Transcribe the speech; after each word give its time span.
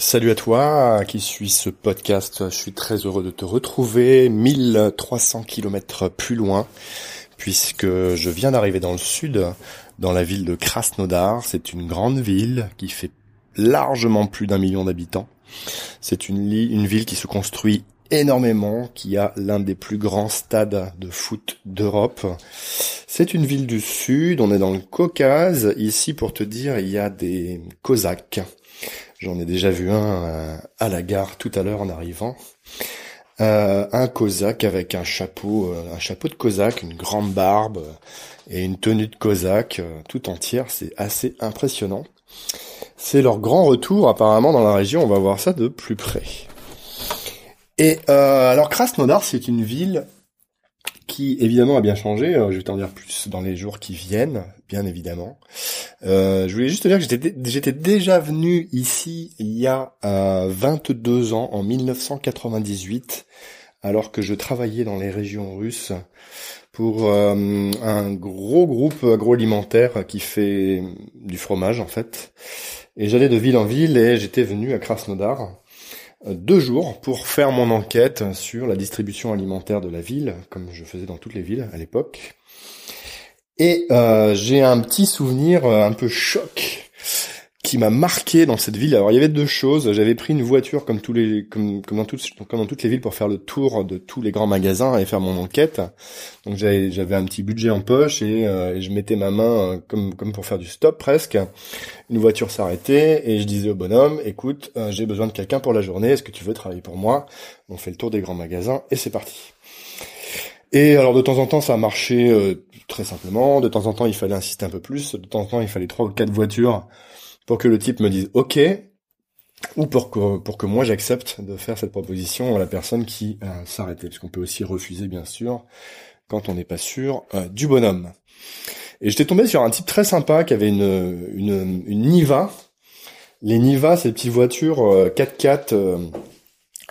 Salut 0.00 0.30
à 0.30 0.34
toi 0.34 1.04
qui 1.06 1.20
suis 1.20 1.50
ce 1.50 1.68
podcast. 1.68 2.48
Je 2.48 2.54
suis 2.54 2.72
très 2.72 2.96
heureux 2.96 3.22
de 3.22 3.30
te 3.30 3.44
retrouver 3.44 4.30
1300 4.30 5.42
km 5.42 6.08
plus 6.08 6.36
loin 6.36 6.66
puisque 7.36 7.84
je 7.84 8.30
viens 8.30 8.50
d'arriver 8.50 8.80
dans 8.80 8.92
le 8.92 8.98
sud, 8.98 9.44
dans 9.98 10.12
la 10.12 10.24
ville 10.24 10.46
de 10.46 10.54
Krasnodar. 10.54 11.44
C'est 11.44 11.74
une 11.74 11.86
grande 11.86 12.18
ville 12.18 12.70
qui 12.78 12.88
fait 12.88 13.10
largement 13.56 14.26
plus 14.26 14.46
d'un 14.46 14.56
million 14.56 14.86
d'habitants. 14.86 15.28
C'est 16.00 16.30
une, 16.30 16.50
une 16.50 16.86
ville 16.86 17.04
qui 17.04 17.14
se 17.14 17.26
construit 17.26 17.84
énormément, 18.10 18.88
qui 18.94 19.18
a 19.18 19.34
l'un 19.36 19.60
des 19.60 19.74
plus 19.74 19.98
grands 19.98 20.30
stades 20.30 20.94
de 20.98 21.10
foot 21.10 21.58
d'Europe. 21.66 22.26
C'est 23.06 23.34
une 23.34 23.44
ville 23.44 23.66
du 23.66 23.82
sud, 23.82 24.40
on 24.40 24.50
est 24.50 24.58
dans 24.58 24.72
le 24.72 24.78
Caucase. 24.78 25.74
Ici, 25.76 26.14
pour 26.14 26.32
te 26.32 26.42
dire, 26.42 26.78
il 26.78 26.88
y 26.88 26.96
a 26.96 27.10
des 27.10 27.60
Cosaques. 27.82 28.40
J'en 29.20 29.38
ai 29.38 29.44
déjà 29.44 29.70
vu 29.70 29.90
un 29.90 30.24
euh, 30.24 30.56
à 30.78 30.88
la 30.88 31.02
gare 31.02 31.36
tout 31.36 31.50
à 31.54 31.62
l'heure 31.62 31.82
en 31.82 31.90
arrivant. 31.90 32.36
Euh, 33.42 33.86
un 33.92 34.08
cosaque 34.08 34.64
avec 34.64 34.94
un 34.94 35.04
chapeau, 35.04 35.74
euh, 35.74 35.94
un 35.94 35.98
chapeau 35.98 36.28
de 36.28 36.34
cosaque, 36.34 36.82
une 36.82 36.94
grande 36.94 37.30
barbe 37.30 37.84
et 38.48 38.64
une 38.64 38.78
tenue 38.78 39.08
de 39.08 39.16
cosaque 39.16 39.82
tout 40.08 40.30
entière. 40.30 40.66
C'est 40.68 40.94
assez 40.96 41.36
impressionnant. 41.38 42.04
C'est 42.96 43.20
leur 43.20 43.38
grand 43.40 43.64
retour 43.64 44.08
apparemment 44.08 44.54
dans 44.54 44.64
la 44.64 44.74
région. 44.74 45.04
On 45.04 45.08
va 45.08 45.18
voir 45.18 45.38
ça 45.38 45.52
de 45.52 45.68
plus 45.68 45.96
près. 45.96 46.22
Et 47.76 47.98
alors 48.08 48.70
Krasnodar, 48.70 49.22
c'est 49.22 49.48
une 49.48 49.62
ville 49.62 50.06
qui 51.10 51.36
évidemment 51.40 51.76
a 51.76 51.80
bien 51.80 51.96
changé. 51.96 52.34
Euh, 52.34 52.50
je 52.52 52.56
vais 52.58 52.62
t'en 52.62 52.76
dire 52.76 52.88
plus 52.88 53.28
dans 53.28 53.40
les 53.40 53.56
jours 53.56 53.80
qui 53.80 53.94
viennent, 53.94 54.44
bien 54.68 54.86
évidemment. 54.86 55.38
Euh, 56.02 56.48
je 56.48 56.54
voulais 56.54 56.68
juste 56.68 56.82
te 56.84 56.88
dire 56.88 56.98
que 56.98 57.50
j'étais 57.50 57.72
déjà 57.72 58.18
venu 58.18 58.68
ici 58.72 59.34
il 59.38 59.58
y 59.58 59.66
a 59.66 59.94
22 60.02 61.32
euh, 61.32 61.34
ans, 61.34 61.50
en 61.52 61.62
1998, 61.62 63.26
alors 63.82 64.10
que 64.12 64.22
je 64.22 64.34
travaillais 64.34 64.84
dans 64.84 64.98
les 64.98 65.10
régions 65.10 65.56
russes 65.56 65.92
pour 66.72 67.12
un 67.12 68.14
gros 68.14 68.66
groupe 68.66 69.04
agroalimentaire 69.04 70.06
qui 70.06 70.20
fait 70.20 70.82
du 71.14 71.36
fromage 71.36 71.80
en 71.80 71.86
fait. 71.86 72.32
Et 72.96 73.08
j'allais 73.08 73.28
de 73.28 73.36
ville 73.36 73.56
en 73.56 73.64
ville 73.64 73.96
et 73.96 74.16
j'étais 74.16 74.44
venu 74.44 74.72
à 74.72 74.78
Krasnodar 74.78 75.60
deux 76.26 76.60
jours 76.60 77.00
pour 77.00 77.26
faire 77.26 77.50
mon 77.50 77.70
enquête 77.70 78.32
sur 78.34 78.66
la 78.66 78.76
distribution 78.76 79.32
alimentaire 79.32 79.80
de 79.80 79.88
la 79.88 80.00
ville, 80.00 80.34
comme 80.50 80.68
je 80.72 80.84
faisais 80.84 81.06
dans 81.06 81.16
toutes 81.16 81.34
les 81.34 81.42
villes 81.42 81.68
à 81.72 81.76
l'époque. 81.76 82.36
Et 83.60 83.86
euh, 83.90 84.34
j'ai 84.34 84.62
un 84.62 84.80
petit 84.80 85.04
souvenir 85.04 85.66
euh, 85.66 85.84
un 85.86 85.92
peu 85.92 86.08
choc 86.08 86.90
qui 87.62 87.76
m'a 87.76 87.90
marqué 87.90 88.46
dans 88.46 88.56
cette 88.56 88.76
ville. 88.76 88.96
Alors 88.96 89.10
il 89.10 89.14
y 89.14 89.18
avait 89.18 89.28
deux 89.28 89.44
choses. 89.44 89.92
J'avais 89.92 90.14
pris 90.14 90.32
une 90.32 90.40
voiture 90.42 90.86
comme 90.86 91.00
tous 91.02 91.12
les 91.12 91.44
comme 91.46 91.82
comme 91.82 91.98
dans 91.98 92.06
toutes 92.06 92.22
comme 92.48 92.58
dans 92.58 92.64
toutes 92.66 92.82
les 92.82 92.88
villes 92.88 93.02
pour 93.02 93.14
faire 93.14 93.28
le 93.28 93.36
tour 93.36 93.84
de 93.84 93.98
tous 93.98 94.22
les 94.22 94.30
grands 94.32 94.46
magasins 94.46 94.98
et 94.98 95.04
faire 95.04 95.20
mon 95.20 95.36
enquête. 95.36 95.82
Donc 96.46 96.56
j'avais 96.56 96.90
j'avais 96.90 97.14
un 97.16 97.24
petit 97.26 97.42
budget 97.42 97.68
en 97.68 97.82
poche 97.82 98.22
et, 98.22 98.46
euh, 98.46 98.80
je 98.80 98.90
mettais 98.90 99.14
ma 99.14 99.30
main 99.30 99.74
euh, 99.74 99.78
comme 99.88 100.14
comme 100.14 100.32
pour 100.32 100.46
faire 100.46 100.58
du 100.58 100.66
stop 100.66 100.98
presque. 100.98 101.38
Une 102.08 102.18
voiture 102.18 102.50
s'arrêtait 102.50 103.28
et 103.30 103.38
je 103.40 103.44
disais 103.44 103.68
au 103.70 103.74
bonhomme 103.74 104.20
"Écoute, 104.24 104.72
euh, 104.78 104.90
j'ai 104.90 105.04
besoin 105.04 105.26
de 105.26 105.32
quelqu'un 105.32 105.60
pour 105.60 105.74
la 105.74 105.82
journée. 105.82 106.08
Est-ce 106.12 106.22
que 106.22 106.32
tu 106.32 106.44
veux 106.44 106.54
travailler 106.54 106.80
pour 106.80 106.96
moi? 106.96 107.26
On 107.68 107.76
fait 107.76 107.90
le 107.90 107.96
tour 107.98 108.10
des 108.10 108.22
grands 108.22 108.34
magasins 108.34 108.82
et 108.90 108.96
c'est 108.96 109.10
parti." 109.10 109.52
Et 110.72 110.96
alors 110.96 111.14
de 111.14 111.20
temps 111.20 111.38
en 111.38 111.46
temps 111.46 111.60
ça 111.60 111.74
a 111.74 111.76
marché 111.76 112.56
très 112.88 113.04
simplement, 113.04 113.60
de 113.60 113.68
temps 113.68 113.86
en 113.86 113.92
temps 113.92 114.06
il 114.06 114.14
fallait 114.14 114.34
insister 114.34 114.64
un 114.66 114.70
peu 114.70 114.80
plus, 114.80 115.14
de 115.14 115.26
temps 115.26 115.40
en 115.40 115.46
temps 115.46 115.60
il 115.60 115.68
fallait 115.68 115.86
trois 115.88 116.06
ou 116.06 116.10
quatre 116.10 116.30
voitures 116.30 116.86
pour 117.46 117.58
que 117.58 117.66
le 117.66 117.78
type 117.78 118.00
me 118.00 118.08
dise 118.08 118.30
OK 118.34 118.58
ou 119.76 119.86
pour 119.86 120.10
que, 120.10 120.38
pour 120.38 120.56
que 120.56 120.66
moi 120.66 120.84
j'accepte 120.84 121.40
de 121.40 121.56
faire 121.56 121.78
cette 121.78 121.92
proposition 121.92 122.56
à 122.56 122.58
la 122.58 122.66
personne 122.66 123.04
qui 123.04 123.38
euh, 123.42 123.46
s'arrêtait. 123.64 124.08
Parce 124.08 124.18
qu'on 124.18 124.28
peut 124.28 124.40
aussi 124.40 124.64
refuser 124.64 125.08
bien 125.08 125.24
sûr 125.24 125.64
quand 126.28 126.48
on 126.48 126.54
n'est 126.54 126.64
pas 126.64 126.78
sûr 126.78 127.24
euh, 127.34 127.48
du 127.48 127.66
bonhomme. 127.66 128.12
Et 129.00 129.10
j'étais 129.10 129.24
tombé 129.24 129.46
sur 129.46 129.62
un 129.62 129.70
type 129.70 129.86
très 129.86 130.04
sympa 130.04 130.44
qui 130.44 130.54
avait 130.54 130.68
une, 130.68 131.28
une, 131.34 131.82
une 131.86 132.02
Niva. 132.02 132.50
Les 133.42 133.58
Niva, 133.58 133.96
ces 133.96 134.12
petites 134.12 134.30
voitures 134.30 134.78
4x4 134.78 135.74
euh, 135.74 135.98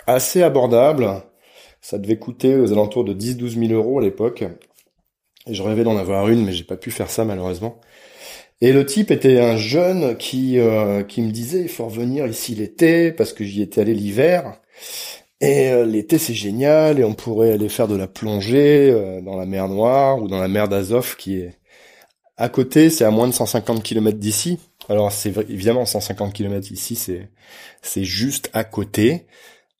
assez 0.06 0.42
abordables. 0.42 1.22
Ça 1.80 1.98
devait 1.98 2.18
coûter 2.18 2.56
aux 2.56 2.72
alentours 2.72 3.04
de 3.04 3.14
10-12 3.14 3.68
000 3.68 3.72
euros 3.72 3.98
à 3.98 4.02
l'époque. 4.02 4.44
Et 5.46 5.54
je 5.54 5.62
rêvais 5.62 5.84
d'en 5.84 5.96
avoir 5.96 6.28
une, 6.28 6.44
mais 6.44 6.52
j'ai 6.52 6.64
pas 6.64 6.76
pu 6.76 6.90
faire 6.90 7.10
ça 7.10 7.24
malheureusement. 7.24 7.80
Et 8.60 8.72
le 8.72 8.84
type 8.84 9.10
était 9.10 9.40
un 9.40 9.56
jeune 9.56 10.16
qui 10.18 10.58
euh, 10.58 11.02
qui 11.02 11.22
me 11.22 11.30
disait 11.30 11.62
il 11.62 11.68
faut 11.68 11.86
revenir 11.86 12.26
ici 12.26 12.54
l'été 12.54 13.10
parce 13.12 13.32
que 13.32 13.44
j'y 13.44 13.62
étais 13.62 13.80
allé 13.80 13.94
l'hiver. 13.94 14.60
Et 15.40 15.70
euh, 15.70 15.86
l'été 15.86 16.18
c'est 16.18 16.34
génial 16.34 16.98
et 17.00 17.04
on 17.04 17.14
pourrait 17.14 17.52
aller 17.52 17.70
faire 17.70 17.88
de 17.88 17.96
la 17.96 18.06
plongée 18.06 18.90
euh, 18.90 19.22
dans 19.22 19.36
la 19.36 19.46
mer 19.46 19.68
Noire 19.68 20.22
ou 20.22 20.28
dans 20.28 20.40
la 20.40 20.48
mer 20.48 20.68
d'Azov 20.68 21.16
qui 21.16 21.38
est 21.40 21.54
à 22.36 22.48
côté, 22.48 22.88
c'est 22.90 23.04
à 23.04 23.10
moins 23.10 23.28
de 23.28 23.34
150 23.34 23.82
km 23.82 24.18
d'ici. 24.18 24.58
Alors 24.88 25.12
c'est 25.12 25.36
évidemment 25.50 25.84
150 25.86 26.32
km 26.32 26.72
ici, 26.72 26.96
c'est 26.96 27.28
c'est 27.82 28.04
juste 28.04 28.50
à 28.54 28.64
côté. 28.64 29.26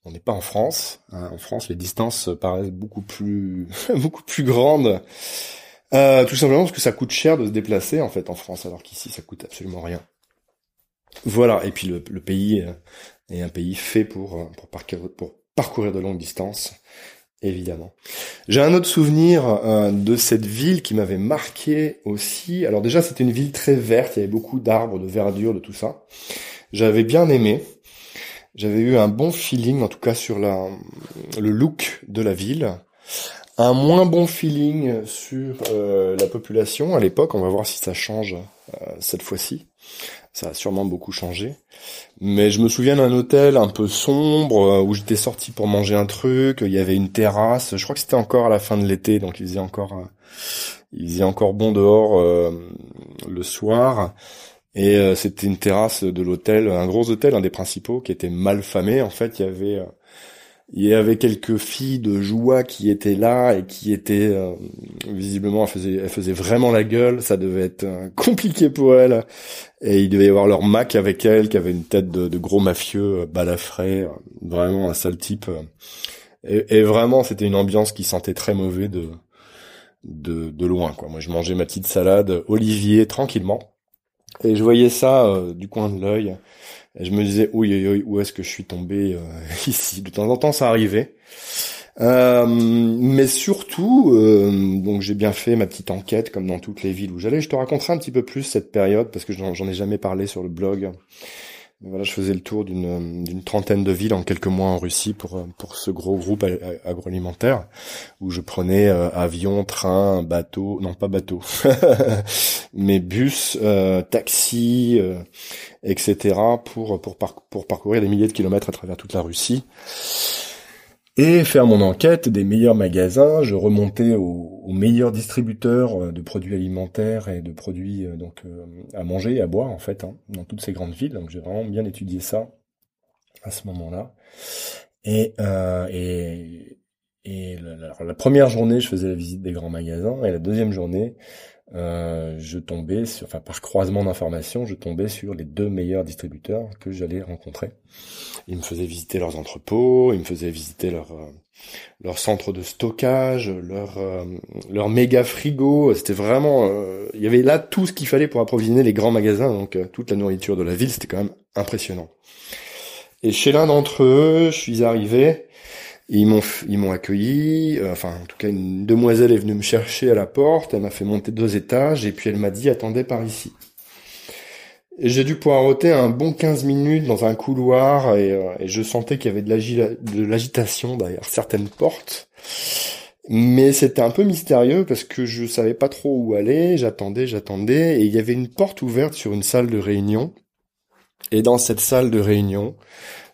On 0.04 0.12
n'est 0.12 0.20
pas 0.20 0.32
en 0.32 0.40
France. 0.40 1.00
En 1.12 1.38
France, 1.38 1.68
les 1.68 1.76
distances 1.76 2.30
paraissent 2.40 2.70
beaucoup 2.70 3.02
plus 3.02 3.68
beaucoup 3.94 4.22
plus 4.22 4.44
grandes. 4.44 5.02
Euh, 5.92 6.24
tout 6.24 6.36
simplement 6.36 6.60
parce 6.60 6.72
que 6.72 6.80
ça 6.80 6.92
coûte 6.92 7.10
cher 7.10 7.36
de 7.36 7.46
se 7.46 7.50
déplacer 7.50 8.00
en 8.00 8.08
fait 8.08 8.30
en 8.30 8.34
France, 8.34 8.64
alors 8.64 8.82
qu'ici 8.82 9.10
ça 9.10 9.22
coûte 9.22 9.44
absolument 9.44 9.80
rien. 9.80 10.00
Voilà, 11.24 11.64
et 11.64 11.72
puis 11.72 11.88
le, 11.88 12.00
pays 12.20 12.60
euh, 12.60 12.72
est 13.30 13.42
un 13.42 13.48
pays 13.48 13.74
fait 13.74 14.04
pour, 14.04 14.38
euh, 14.38 14.44
pour, 14.56 14.68
parcourir, 14.68 15.08
pour 15.16 15.34
parcourir 15.56 15.90
de 15.90 15.98
longues 15.98 16.18
distances, 16.18 16.74
évidemment. 17.42 17.92
J'ai 18.46 18.60
un 18.60 18.72
autre 18.74 18.86
souvenir 18.86 19.60
de 19.92 20.16
cette 20.16 20.46
ville 20.46 20.82
qui 20.82 20.94
m'avait 20.94 21.18
marqué 21.18 22.00
aussi. 22.04 22.64
Alors 22.64 22.82
déjà, 22.82 23.02
c'était 23.02 23.24
une 23.24 23.32
ville 23.32 23.50
très 23.50 23.74
verte, 23.74 24.12
il 24.16 24.20
y 24.20 24.22
avait 24.22 24.30
beaucoup 24.30 24.60
d'arbres, 24.60 25.00
de 25.00 25.06
verdure, 25.06 25.54
de 25.54 25.58
tout 25.58 25.72
ça. 25.72 26.04
J'avais 26.72 27.02
bien 27.02 27.28
aimé. 27.28 27.64
J'avais 28.54 28.80
eu 28.80 28.96
un 28.96 29.08
bon 29.08 29.30
feeling, 29.30 29.82
en 29.82 29.88
tout 29.88 29.98
cas 29.98 30.14
sur 30.14 30.38
la, 30.38 30.68
le 31.38 31.50
look 31.50 32.02
de 32.08 32.22
la 32.22 32.34
ville 32.34 32.74
un 33.60 33.74
moins 33.74 34.06
bon 34.06 34.26
feeling 34.26 35.04
sur 35.04 35.56
euh, 35.70 36.16
la 36.18 36.26
population 36.26 36.96
à 36.96 37.00
l'époque. 37.00 37.34
On 37.34 37.42
va 37.42 37.50
voir 37.50 37.66
si 37.66 37.78
ça 37.78 37.92
change 37.92 38.34
euh, 38.34 38.86
cette 39.00 39.22
fois-ci. 39.22 39.66
Ça 40.32 40.48
a 40.48 40.54
sûrement 40.54 40.86
beaucoup 40.86 41.12
changé. 41.12 41.56
Mais 42.22 42.50
je 42.50 42.62
me 42.62 42.68
souviens 42.68 42.96
d'un 42.96 43.12
hôtel 43.12 43.58
un 43.58 43.68
peu 43.68 43.86
sombre 43.86 44.62
euh, 44.62 44.80
où 44.80 44.94
j'étais 44.94 45.16
sorti 45.16 45.50
pour 45.50 45.66
manger 45.66 45.94
un 45.94 46.06
truc. 46.06 46.60
Il 46.62 46.72
y 46.72 46.78
avait 46.78 46.96
une 46.96 47.12
terrasse. 47.12 47.76
Je 47.76 47.84
crois 47.84 47.94
que 47.94 48.00
c'était 48.00 48.14
encore 48.14 48.46
à 48.46 48.48
la 48.48 48.60
fin 48.60 48.78
de 48.78 48.86
l'été, 48.86 49.18
donc 49.18 49.40
il 49.40 49.46
faisait 49.46 49.60
encore, 49.60 50.08
il 50.94 51.08
faisait 51.08 51.24
encore 51.24 51.52
bon 51.52 51.72
dehors 51.72 52.18
le 53.28 53.42
soir. 53.42 54.14
Et 54.74 55.14
c'était 55.16 55.48
une 55.48 55.56
terrasse 55.56 56.04
de 56.04 56.22
l'hôtel, 56.22 56.68
un 56.68 56.86
gros 56.86 57.10
hôtel, 57.10 57.34
un 57.34 57.40
des 57.40 57.50
principaux, 57.50 58.00
qui 58.00 58.12
était 58.12 58.30
mal 58.30 58.62
famé. 58.62 59.02
En 59.02 59.10
fait, 59.10 59.40
il 59.40 59.46
y 59.46 59.48
avait 59.48 59.80
il 60.72 60.86
y 60.86 60.94
avait 60.94 61.16
quelques 61.16 61.56
filles 61.56 61.98
de 61.98 62.20
joie 62.20 62.62
qui 62.62 62.90
étaient 62.90 63.16
là 63.16 63.54
et 63.54 63.66
qui 63.66 63.92
étaient 63.92 64.28
euh, 64.28 64.54
visiblement 65.08 65.64
elles 65.64 65.68
faisaient, 65.70 65.94
elles 65.94 66.08
faisaient 66.08 66.32
vraiment 66.32 66.70
la 66.70 66.84
gueule. 66.84 67.22
Ça 67.22 67.36
devait 67.36 67.62
être 67.62 67.84
euh, 67.84 68.08
compliqué 68.16 68.70
pour 68.70 68.94
elles. 68.94 69.24
Et 69.80 70.00
il 70.00 70.08
devait 70.08 70.26
y 70.26 70.28
avoir 70.28 70.46
leur 70.46 70.62
Mac 70.62 70.94
avec 70.94 71.24
elle 71.24 71.48
qui 71.48 71.56
avait 71.56 71.72
une 71.72 71.84
tête 71.84 72.10
de, 72.10 72.38
gros 72.38 72.60
mafieux 72.60 73.22
euh, 73.22 73.26
balafré 73.26 74.06
vraiment 74.42 74.90
un 74.90 74.94
sale 74.94 75.16
type 75.16 75.50
et, 76.44 76.78
et 76.78 76.82
vraiment 76.82 77.22
c'était 77.24 77.46
une 77.46 77.54
ambiance 77.54 77.92
qui 77.92 78.04
sentait 78.04 78.34
très 78.34 78.54
mauvais 78.54 78.88
de, 78.88 79.08
de 80.04 80.50
de 80.50 80.66
loin 80.66 80.92
quoi. 80.92 81.08
Moi 81.08 81.20
je 81.20 81.30
mangeais 81.30 81.54
ma 81.54 81.66
petite 81.66 81.86
salade 81.86 82.44
Olivier 82.48 83.06
tranquillement 83.06 83.69
et 84.44 84.56
je 84.56 84.62
voyais 84.62 84.90
ça 84.90 85.42
du 85.54 85.68
coin 85.68 85.88
de 85.88 86.00
l'œil 86.00 86.36
je 86.98 87.10
me 87.10 87.22
disais, 87.22 87.50
oui, 87.52 88.02
où 88.04 88.20
est-ce 88.20 88.32
que 88.32 88.42
je 88.42 88.48
suis 88.48 88.64
tombé 88.64 89.14
euh, 89.14 89.18
ici? 89.66 90.02
De 90.02 90.10
temps 90.10 90.28
en 90.28 90.36
temps, 90.36 90.52
ça 90.52 90.68
arrivait. 90.68 91.14
Euh, 92.00 92.46
mais 92.46 93.26
surtout, 93.26 94.12
euh, 94.14 94.80
donc 94.80 95.02
j'ai 95.02 95.14
bien 95.14 95.32
fait 95.32 95.54
ma 95.54 95.66
petite 95.66 95.90
enquête 95.90 96.30
comme 96.30 96.46
dans 96.46 96.58
toutes 96.58 96.82
les 96.82 96.92
villes 96.92 97.12
où 97.12 97.18
j'allais. 97.18 97.40
Je 97.40 97.48
te 97.48 97.56
raconterai 97.56 97.92
un 97.92 97.98
petit 97.98 98.10
peu 98.10 98.24
plus 98.24 98.42
cette 98.42 98.72
période 98.72 99.10
parce 99.10 99.24
que 99.24 99.32
j'en 99.32 99.68
ai 99.68 99.74
jamais 99.74 99.98
parlé 99.98 100.26
sur 100.26 100.42
le 100.42 100.48
blog. 100.48 100.92
Voilà, 101.82 102.04
je 102.04 102.12
faisais 102.12 102.34
le 102.34 102.40
tour 102.40 102.64
d'une 102.64 103.42
trentaine 103.44 103.84
de 103.84 103.92
villes 103.92 104.12
en 104.12 104.22
quelques 104.22 104.48
mois 104.48 104.68
en 104.68 104.78
Russie 104.78 105.14
pour 105.14 105.46
pour 105.56 105.76
ce 105.76 105.90
gros 105.90 106.16
groupe 106.18 106.44
agroalimentaire 106.84 107.66
où 108.20 108.30
je 108.30 108.42
prenais 108.42 108.88
avion, 108.88 109.64
train, 109.64 110.22
bateau, 110.22 110.78
non 110.82 110.92
pas 110.92 111.08
bateau, 111.08 111.40
mais 112.74 113.00
bus, 113.00 113.58
taxi 114.10 115.00
etc. 115.82 116.38
pour, 116.66 117.00
pour, 117.00 117.16
pour 117.16 117.66
parcourir 117.66 118.02
des 118.02 118.08
milliers 118.08 118.28
de 118.28 118.32
kilomètres 118.32 118.68
à 118.68 118.72
travers 118.72 118.98
toute 118.98 119.14
la 119.14 119.22
Russie 119.22 119.64
et 121.20 121.44
faire 121.44 121.66
mon 121.66 121.82
enquête 121.82 122.30
des 122.30 122.44
meilleurs 122.44 122.74
magasins. 122.74 123.42
Je 123.42 123.54
remontais 123.54 124.14
aux, 124.14 124.72
meilleurs 124.72 125.12
distributeurs 125.12 126.00
euh, 126.00 126.12
de 126.12 126.22
produits 126.22 126.54
alimentaires 126.54 127.28
et 127.28 127.42
de 127.42 127.52
produits 127.52 128.06
euh, 128.06 128.16
donc 128.16 128.40
euh, 128.46 128.64
à 128.94 129.04
manger 129.04 129.34
et 129.34 129.42
à 129.42 129.46
boire 129.46 129.68
en 129.68 129.78
fait 129.78 130.02
hein, 130.04 130.16
dans 130.28 130.44
toutes 130.44 130.62
ces 130.62 130.72
grandes 130.72 130.94
villes. 130.94 131.12
Donc 131.12 131.28
j'ai 131.28 131.40
vraiment 131.40 131.64
bien 131.64 131.84
étudié 131.84 132.20
ça 132.20 132.48
à 133.42 133.50
ce 133.50 133.66
moment-là. 133.66 134.14
Et, 135.04 135.34
la, 135.36 135.88
première 138.14 138.48
journée, 138.48 138.80
je 138.80 138.88
faisais 138.88 139.08
la 139.08 139.14
visite 139.14 139.42
des 139.42 139.52
grands 139.52 139.68
magasins, 139.68 140.24
et 140.24 140.30
la 140.30 140.38
deuxième 140.38 140.72
journée, 140.72 141.16
euh, 141.74 142.36
je 142.38 142.58
tombais, 142.58 143.06
sur, 143.06 143.26
enfin 143.26 143.40
par 143.40 143.60
croisement 143.60 144.04
d'informations, 144.04 144.66
je 144.66 144.74
tombais 144.74 145.08
sur 145.08 145.34
les 145.34 145.44
deux 145.44 145.68
meilleurs 145.68 146.04
distributeurs 146.04 146.68
que 146.80 146.90
j'allais 146.90 147.22
rencontrer. 147.22 147.72
Ils 148.48 148.56
me 148.56 148.62
faisaient 148.62 148.86
visiter 148.86 149.18
leurs 149.18 149.36
entrepôts, 149.36 150.12
ils 150.12 150.20
me 150.20 150.24
faisaient 150.24 150.50
visiter 150.50 150.90
leur 150.90 151.12
euh, 151.12 151.26
leur 152.02 152.18
centre 152.18 152.52
de 152.52 152.62
stockage, 152.62 153.50
leur 153.50 153.98
euh, 153.98 154.24
leur 154.68 154.88
méga 154.88 155.22
frigo. 155.22 155.94
C'était 155.94 156.12
vraiment, 156.12 156.66
euh, 156.68 157.08
il 157.14 157.20
y 157.20 157.26
avait 157.26 157.42
là 157.42 157.58
tout 157.58 157.86
ce 157.86 157.92
qu'il 157.92 158.08
fallait 158.08 158.28
pour 158.28 158.40
approvisionner 158.40 158.82
les 158.82 158.92
grands 158.92 159.12
magasins, 159.12 159.52
donc 159.52 159.78
toute 159.92 160.10
la 160.10 160.16
nourriture 160.16 160.56
de 160.56 160.62
la 160.64 160.74
ville. 160.74 160.90
C'était 160.90 161.06
quand 161.06 161.18
même 161.18 161.34
impressionnant. 161.54 162.10
Et 163.22 163.32
chez 163.32 163.52
l'un 163.52 163.66
d'entre 163.66 164.02
eux, 164.02 164.50
je 164.50 164.58
suis 164.58 164.82
arrivé. 164.82 165.46
Ils 166.12 166.26
m'ont 166.26 166.42
ils 166.68 166.76
m'ont 166.76 166.90
accueilli, 166.90 167.78
euh, 167.78 167.92
enfin 167.92 168.10
en 168.22 168.26
tout 168.26 168.36
cas 168.36 168.48
une 168.48 168.84
demoiselle 168.84 169.30
est 169.30 169.38
venue 169.38 169.54
me 169.54 169.62
chercher 169.62 170.10
à 170.10 170.14
la 170.14 170.26
porte, 170.26 170.74
elle 170.74 170.80
m'a 170.80 170.90
fait 170.90 171.04
monter 171.04 171.30
deux 171.30 171.54
étages 171.54 172.04
et 172.04 172.10
puis 172.10 172.30
elle 172.30 172.36
m'a 172.36 172.50
dit 172.50 172.68
attendez 172.68 173.04
par 173.04 173.24
ici. 173.24 173.52
J'ai 174.98 175.22
dû 175.24 175.36
poireauter 175.36 175.92
un 175.92 176.10
bon 176.10 176.32
15 176.32 176.64
minutes 176.64 177.04
dans 177.04 177.24
un 177.24 177.34
couloir 177.36 178.16
et, 178.16 178.32
euh, 178.32 178.52
et 178.58 178.66
je 178.68 178.82
sentais 178.82 179.18
qu'il 179.18 179.30
y 179.30 179.34
avait 179.34 179.42
de 179.42 180.24
l'agitation 180.24 180.96
derrière 180.96 181.24
certaines 181.24 181.68
portes. 181.68 182.28
Mais 183.28 183.72
c'était 183.72 184.02
un 184.02 184.10
peu 184.10 184.24
mystérieux 184.24 184.84
parce 184.84 185.04
que 185.04 185.24
je 185.24 185.46
savais 185.46 185.74
pas 185.74 185.88
trop 185.88 186.16
où 186.18 186.34
aller, 186.34 186.76
j'attendais, 186.76 187.28
j'attendais 187.28 188.00
et 188.00 188.04
il 188.04 188.12
y 188.12 188.18
avait 188.18 188.32
une 188.32 188.48
porte 188.48 188.82
ouverte 188.82 189.14
sur 189.14 189.32
une 189.32 189.44
salle 189.44 189.68
de 189.68 189.78
réunion. 189.78 190.34
Et 191.30 191.42
dans 191.42 191.56
cette 191.58 191.80
salle 191.80 192.10
de 192.10 192.18
réunion, 192.18 192.74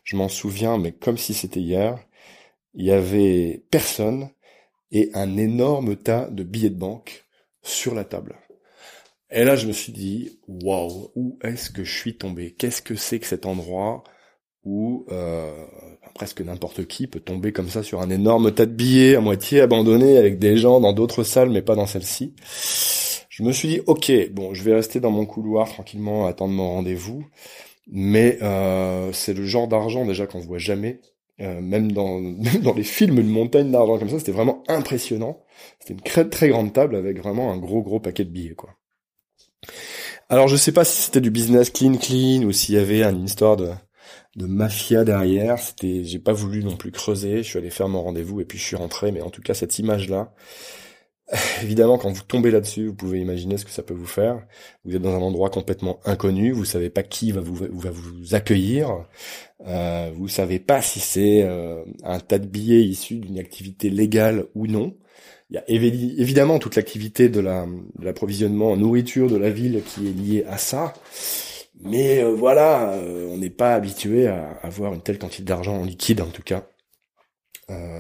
je 0.05 0.17
m'en 0.17 0.29
souviens 0.29 0.77
mais 0.77 0.93
comme 0.93 1.17
si 1.17 1.33
c'était 1.33 1.61
hier, 1.61 1.99
il 2.77 2.85
y 2.85 2.93
avait 2.93 3.65
personne 3.71 4.29
et 4.93 5.11
un 5.15 5.37
énorme 5.37 5.97
tas 5.97 6.29
de 6.31 6.43
billets 6.43 6.71
de 6.71 6.79
banque 6.79 7.25
sur 7.63 7.95
la 7.95 8.05
table. 8.05 8.37
Et 9.31 9.45
là, 9.45 9.57
je 9.57 9.67
me 9.67 9.73
suis 9.73 9.93
dit, 9.93 10.39
waouh, 10.47 11.11
où 11.17 11.39
est-ce 11.43 11.71
que 11.71 11.83
je 11.83 11.99
suis 11.99 12.17
tombé? 12.17 12.53
Qu'est-ce 12.53 12.83
que 12.83 12.95
c'est 12.95 13.19
que 13.19 13.27
cet 13.27 13.45
endroit 13.45 14.05
où 14.63 15.05
euh, 15.11 15.65
presque 16.15 16.41
n'importe 16.41 16.87
qui 16.87 17.07
peut 17.07 17.21
tomber 17.21 17.53
comme 17.53 17.69
ça 17.69 17.83
sur 17.83 18.01
un 18.01 18.11
énorme 18.11 18.53
tas 18.53 18.67
de 18.67 18.73
billets 18.73 19.17
à 19.17 19.21
moitié 19.21 19.61
abandonnés 19.61 20.17
avec 20.17 20.39
des 20.39 20.57
gens 20.57 20.81
dans 20.81 20.93
d'autres 20.93 21.25
salles, 21.25 21.51
mais 21.51 21.63
pas 21.63 21.75
dans 21.75 21.87
celle-ci? 21.87 22.35
Je 23.29 23.43
me 23.43 23.53
suis 23.53 23.69
dit, 23.69 23.81
ok, 23.87 24.13
bon, 24.33 24.55
je 24.55 24.63
vais 24.63 24.75
rester 24.75 25.01
dans 25.01 25.11
mon 25.11 25.27
couloir 25.27 25.69
tranquillement, 25.69 26.27
attendre 26.27 26.55
mon 26.55 26.71
rendez-vous. 26.71 27.27
Mais 27.89 28.39
euh, 28.43 29.13
c'est 29.13 29.35
le 29.35 29.45
genre 29.45 29.69
d'argent 29.69 30.05
déjà 30.05 30.27
qu'on 30.27 30.41
voit 30.41 30.59
jamais 30.59 31.01
euh, 31.41 31.61
même 31.61 31.93
dans 31.93 32.21
dans 32.63 32.75
les 32.75 32.85
films, 32.85 33.19
une 33.19 33.29
montagne 33.29 33.71
d'argent 33.71 33.99
comme 33.99 34.09
ça, 34.11 34.19
c'était 34.19 34.33
vraiment 34.33 34.63
impressionnant. 34.69 35.43
C'était 35.79 35.95
une 35.95 36.01
très 36.01 36.29
très 36.29 36.49
grande 36.49 36.73
table 36.73 36.97
avec 36.97 37.19
vraiment 37.19 37.53
un 37.53 37.59
gros 37.59 37.83
gros 37.83 38.01
paquet 38.01 38.25
de 38.25 38.31
billets 38.31 38.55
quoi. 38.55 38.71
Alors 40.29 40.49
je 40.49 40.57
sais 40.57 40.73
pas 40.73 40.85
si 40.85 41.03
c'était 41.03 41.21
du 41.21 41.31
business 41.31 41.71
clean 41.71 41.97
clean 41.97 42.43
ou 42.43 42.53
s'il 42.53 42.75
y 42.75 42.79
avait 42.79 43.03
une 43.03 43.25
histoire 43.25 43.57
de 43.57 43.71
de 44.37 44.47
mafia 44.47 45.05
derrière. 45.05 45.59
C'était, 45.59 46.05
j'ai 46.05 46.19
pas 46.19 46.33
voulu 46.33 46.63
non 46.63 46.77
plus 46.77 46.93
creuser. 46.93 47.39
Je 47.39 47.49
suis 47.49 47.59
allé 47.59 47.71
faire 47.71 47.89
mon 47.89 48.03
rendez-vous 48.03 48.41
et 48.41 48.45
puis 48.45 48.59
je 48.59 48.65
suis 48.65 48.77
rentré. 48.77 49.13
Mais 49.13 49.23
en 49.23 49.31
tout 49.31 49.43
cas 49.43 49.55
cette 49.55 49.79
image 49.79 50.09
là, 50.09 50.35
Évidemment, 51.63 51.99
quand 51.99 52.11
vous 52.13 52.23
tombez 52.23 52.51
là-dessus, 52.51 52.87
vous 52.87 52.95
pouvez 52.95 53.21
imaginer 53.21 53.59
ce 53.59 53.65
que 53.65 53.71
ça 53.71 53.83
peut 53.83 53.95
vous 53.95 54.07
faire. 54.07 54.47
Vous 54.85 54.95
êtes 54.95 55.03
dans 55.03 55.15
un 55.15 55.23
endroit 55.23 55.51
complètement 55.51 55.99
inconnu, 56.05 56.53
vous 56.53 56.65
savez 56.65 56.91
pas 56.91 57.03
qui 57.03 57.33
va 57.33 57.41
vous, 57.41 57.55
va 57.57 57.91
vous 57.91 58.35
accueillir, 58.35 59.05
euh, 59.67 60.11
vous 60.15 60.29
savez 60.29 60.59
pas 60.61 60.83
si 60.83 61.01
c'est 61.01 61.43
euh, 61.43 61.85
un 62.05 62.21
tas 62.21 62.39
de 62.39 62.47
billets 62.47 62.85
issus 62.85 63.17
d'une 63.19 63.39
activité 63.39 63.91
légale 63.91 64.47
ou 64.55 64.67
non. 64.67 64.97
Il 65.51 65.57
y 65.57 65.59
a 65.59 65.65
évidemment 65.69 66.59
toute 66.59 66.75
l'activité 66.77 67.29
de 67.29 67.41
la 67.41 67.67
de 67.67 68.05
l'approvisionnement 68.05 68.73
en 68.73 68.77
nourriture 68.77 69.29
de 69.31 69.37
la 69.37 69.51
ville 69.51 69.83
qui 69.85 70.09
est 70.09 70.13
liée 70.13 70.45
à 70.49 70.59
ça. 70.59 70.95
Mais 71.81 72.23
euh, 72.23 72.35
voilà, 72.35 72.93
euh, 72.95 73.29
on 73.31 73.39
n'est 73.39 73.51
pas 73.51 73.75
habitué 73.75 74.27
à 74.29 74.59
avoir 74.63 74.93
une 74.95 75.03
telle 75.03 75.19
quantité 75.19 75.45
d'argent 75.45 75.77
en 75.77 75.85
liquide 75.85 76.21
en 76.21 76.31
tout 76.31 76.43
cas. 76.43 76.67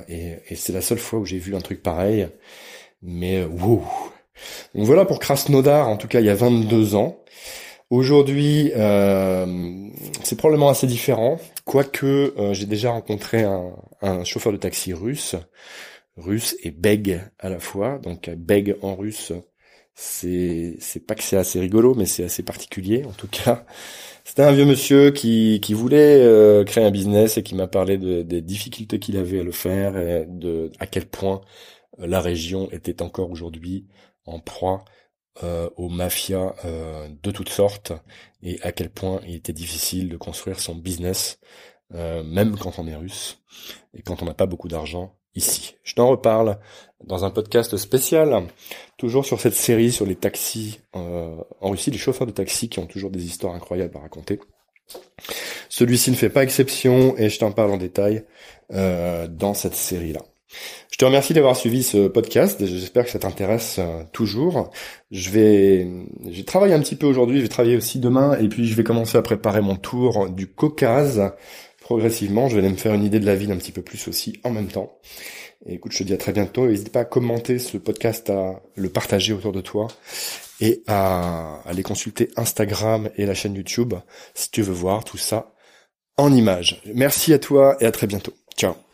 et, 0.09 0.37
et 0.49 0.55
c'est 0.57 0.73
la 0.73 0.81
seule 0.81 0.99
fois 0.99 1.19
où 1.21 1.25
j'ai 1.27 1.39
vu 1.39 1.55
un 1.57 1.61
truc 1.61 1.83
pareil. 1.83 2.29
Mais 3.03 3.45
wow. 3.45 3.83
Donc 4.75 4.85
voilà 4.85 5.05
pour 5.05 5.19
Krasnodar, 5.21 5.89
en 5.89 5.97
tout 5.97 6.09
cas 6.09 6.21
il 6.21 6.27
y 6.27 6.31
a 6.31 6.35
22 6.35 6.95
ans. 6.95 7.23
Aujourd'hui, 7.91 8.73
euh, 8.75 9.89
c'est 10.25 10.37
probablement 10.37 10.69
assez 10.69 10.89
différent, 10.89 11.39
quoique 11.65 12.35
euh, 12.37 12.53
j'ai 12.53 12.67
déjà 12.67 12.91
rencontré 12.91 13.45
un, 13.45 14.25
chauffeur 14.25 14.53
de 14.53 14.57
taxi 14.59 14.93
russe, 14.93 15.37
russe 16.17 16.57
et 16.65 16.73
bègue 16.73 17.21
à 17.39 17.49
la 17.49 17.61
fois. 17.61 17.99
Donc 17.99 18.29
bègue 18.31 18.77
en 18.83 18.97
russe, 18.97 19.33
c'est 19.95 20.77
c'est 20.81 21.07
pas 21.07 21.15
que 21.15 21.23
c'est 21.23 21.37
assez 21.37 21.61
rigolo, 21.61 21.95
mais 21.95 22.07
c'est 22.07 22.25
assez 22.25 22.43
particulier 22.43 23.05
en 23.05 23.13
tout 23.13 23.29
cas. 23.29 23.65
C'était 24.25 24.43
un 24.43 24.53
vieux 24.53 24.67
monsieur 24.67 25.13
qui 25.13 25.61
qui 25.63 25.73
voulait 25.75 26.21
euh, 26.21 26.65
créer 26.65 26.85
un 26.85 26.91
business 26.91 27.39
et 27.39 27.43
qui 27.45 27.55
m'a 27.55 27.69
parlé 27.69 27.99
de, 27.99 28.23
des 28.23 28.43
difficultés 28.43 28.99
qu'il 28.99 29.17
avait 29.17 29.41
à 29.41 29.43
le 29.45 29.53
faire 29.53 29.97
et 29.97 30.27
de 30.29 30.73
à 30.81 30.87
quel 30.87 31.07
point 31.07 31.41
la 31.99 32.21
région 32.21 32.71
était 32.71 33.03
encore 33.03 33.31
aujourd'hui 33.31 33.87
en 34.25 34.41
proie 34.41 34.85
euh, 35.43 35.69
aux 35.77 35.91
mafias 35.91 36.55
euh, 36.65 37.09
de 37.23 37.31
toutes 37.31 37.51
sortes 37.51 37.93
et 38.43 38.59
à 38.63 38.73
quel 38.73 38.89
point 38.89 39.21
il 39.27 39.35
était 39.35 39.53
difficile 39.53 40.09
de 40.09 40.17
construire 40.17 40.61
son 40.61 40.75
business, 40.75 41.39
euh, 41.95 42.23
même 42.23 42.57
quand 42.57 42.79
on 42.79 42.87
est 42.87 42.95
russe 42.95 43.43
et 43.93 44.01
quand 44.01 44.23
on 44.23 44.25
n'a 44.25 44.33
pas 44.33 44.47
beaucoup 44.47 44.69
d'argent 44.69 45.15
ici. 45.35 45.75
Je 45.85 45.95
t'en 45.95 46.09
reparle 46.09 46.59
dans 47.05 47.27
un 47.27 47.31
podcast 47.31 47.77
spécial, 47.77 48.47
toujours 48.97 49.27
sur 49.27 49.39
cette 49.39 49.55
série 49.55 49.93
sur 49.93 50.07
les 50.07 50.17
taxis 50.17 50.81
en 50.95 51.45
Russie, 51.61 51.91
les 51.91 51.99
chauffeurs 51.99 52.27
de 52.27 52.33
taxi 52.33 52.71
qui 52.71 52.79
ont 52.79 52.87
toujours 52.87 53.11
des 53.11 53.27
histoires 53.27 53.55
incroyables 53.55 53.99
à 53.99 54.01
raconter. 54.01 54.41
Celui-ci 55.69 56.11
ne 56.11 56.17
fait 56.17 56.31
pas 56.31 56.45
exception 56.45 57.15
et 57.19 57.29
je 57.29 57.39
t'en 57.39 57.53
parle 57.53 57.73
en 57.73 57.77
détail 57.77 58.25
dans 58.71 59.53
cette 59.53 59.75
série-là. 59.75 60.23
Je 60.91 60.99
te 60.99 61.05
remercie 61.05 61.35
d'avoir 61.35 61.57
suivi 61.57 61.83
ce 61.83 62.09
podcast. 62.09 62.65
J'espère 62.65 63.05
que 63.05 63.11
ça 63.11 63.19
t'intéresse 63.19 63.77
euh, 63.79 64.03
toujours. 64.13 64.71
Je 65.11 65.31
vais, 65.31 65.89
j'ai 66.29 66.45
travaillé 66.45 66.75
un 66.75 66.81
petit 66.81 66.97
peu 66.97 67.07
aujourd'hui. 67.07 67.39
Je 67.39 67.43
vais 67.43 67.49
travailler 67.49 67.77
aussi 67.77 67.99
demain, 67.99 68.39
et 68.39 68.49
puis 68.49 68.67
je 68.67 68.75
vais 68.75 68.85
commencer 68.85 69.19
à 69.19 69.23
préparer 69.23 69.61
mon 69.61 69.77
tour 69.77 70.29
du 70.29 70.47
Caucase 70.47 71.33
progressivement. 71.81 72.49
Je 72.49 72.55
vais 72.57 72.63
aller 72.63 72.73
me 72.73 72.79
faire 72.79 72.95
une 72.95 73.05
idée 73.05 73.21
de 73.21 73.27
la 73.27 73.37
ville 73.37 73.53
un 73.53 73.57
petit 73.57 73.73
peu 73.73 73.83
plus 73.83 74.09
aussi 74.09 74.41
en 74.45 74.51
même 74.51 74.69
temps. 74.69 74.99
Et 75.67 75.75
écoute, 75.75 75.93
je 75.93 75.99
te 75.99 76.05
dis 76.05 76.15
à 76.15 76.17
très 76.17 76.33
bientôt. 76.33 76.67
N'hésite 76.67 76.91
pas 76.91 77.01
à 77.01 77.05
commenter 77.05 77.59
ce 77.59 77.77
podcast, 77.77 78.31
à 78.31 78.63
le 78.75 78.89
partager 78.89 79.33
autour 79.33 79.53
de 79.53 79.61
toi 79.61 79.89
et 80.61 80.83
à 80.87 81.61
aller 81.67 81.83
consulter 81.83 82.31
Instagram 82.37 83.11
et 83.17 83.27
la 83.27 83.35
chaîne 83.35 83.55
YouTube 83.55 83.95
si 84.35 84.51
tu 84.51 84.63
veux 84.63 84.73
voir 84.73 85.05
tout 85.05 85.19
ça 85.19 85.53
en 86.17 86.33
images. 86.33 86.83
Merci 86.95 87.33
à 87.33 87.39
toi 87.39 87.77
et 87.81 87.87
à 87.87 87.93
très 87.93 88.07
bientôt. 88.07 88.33
Ciao. 88.57 88.86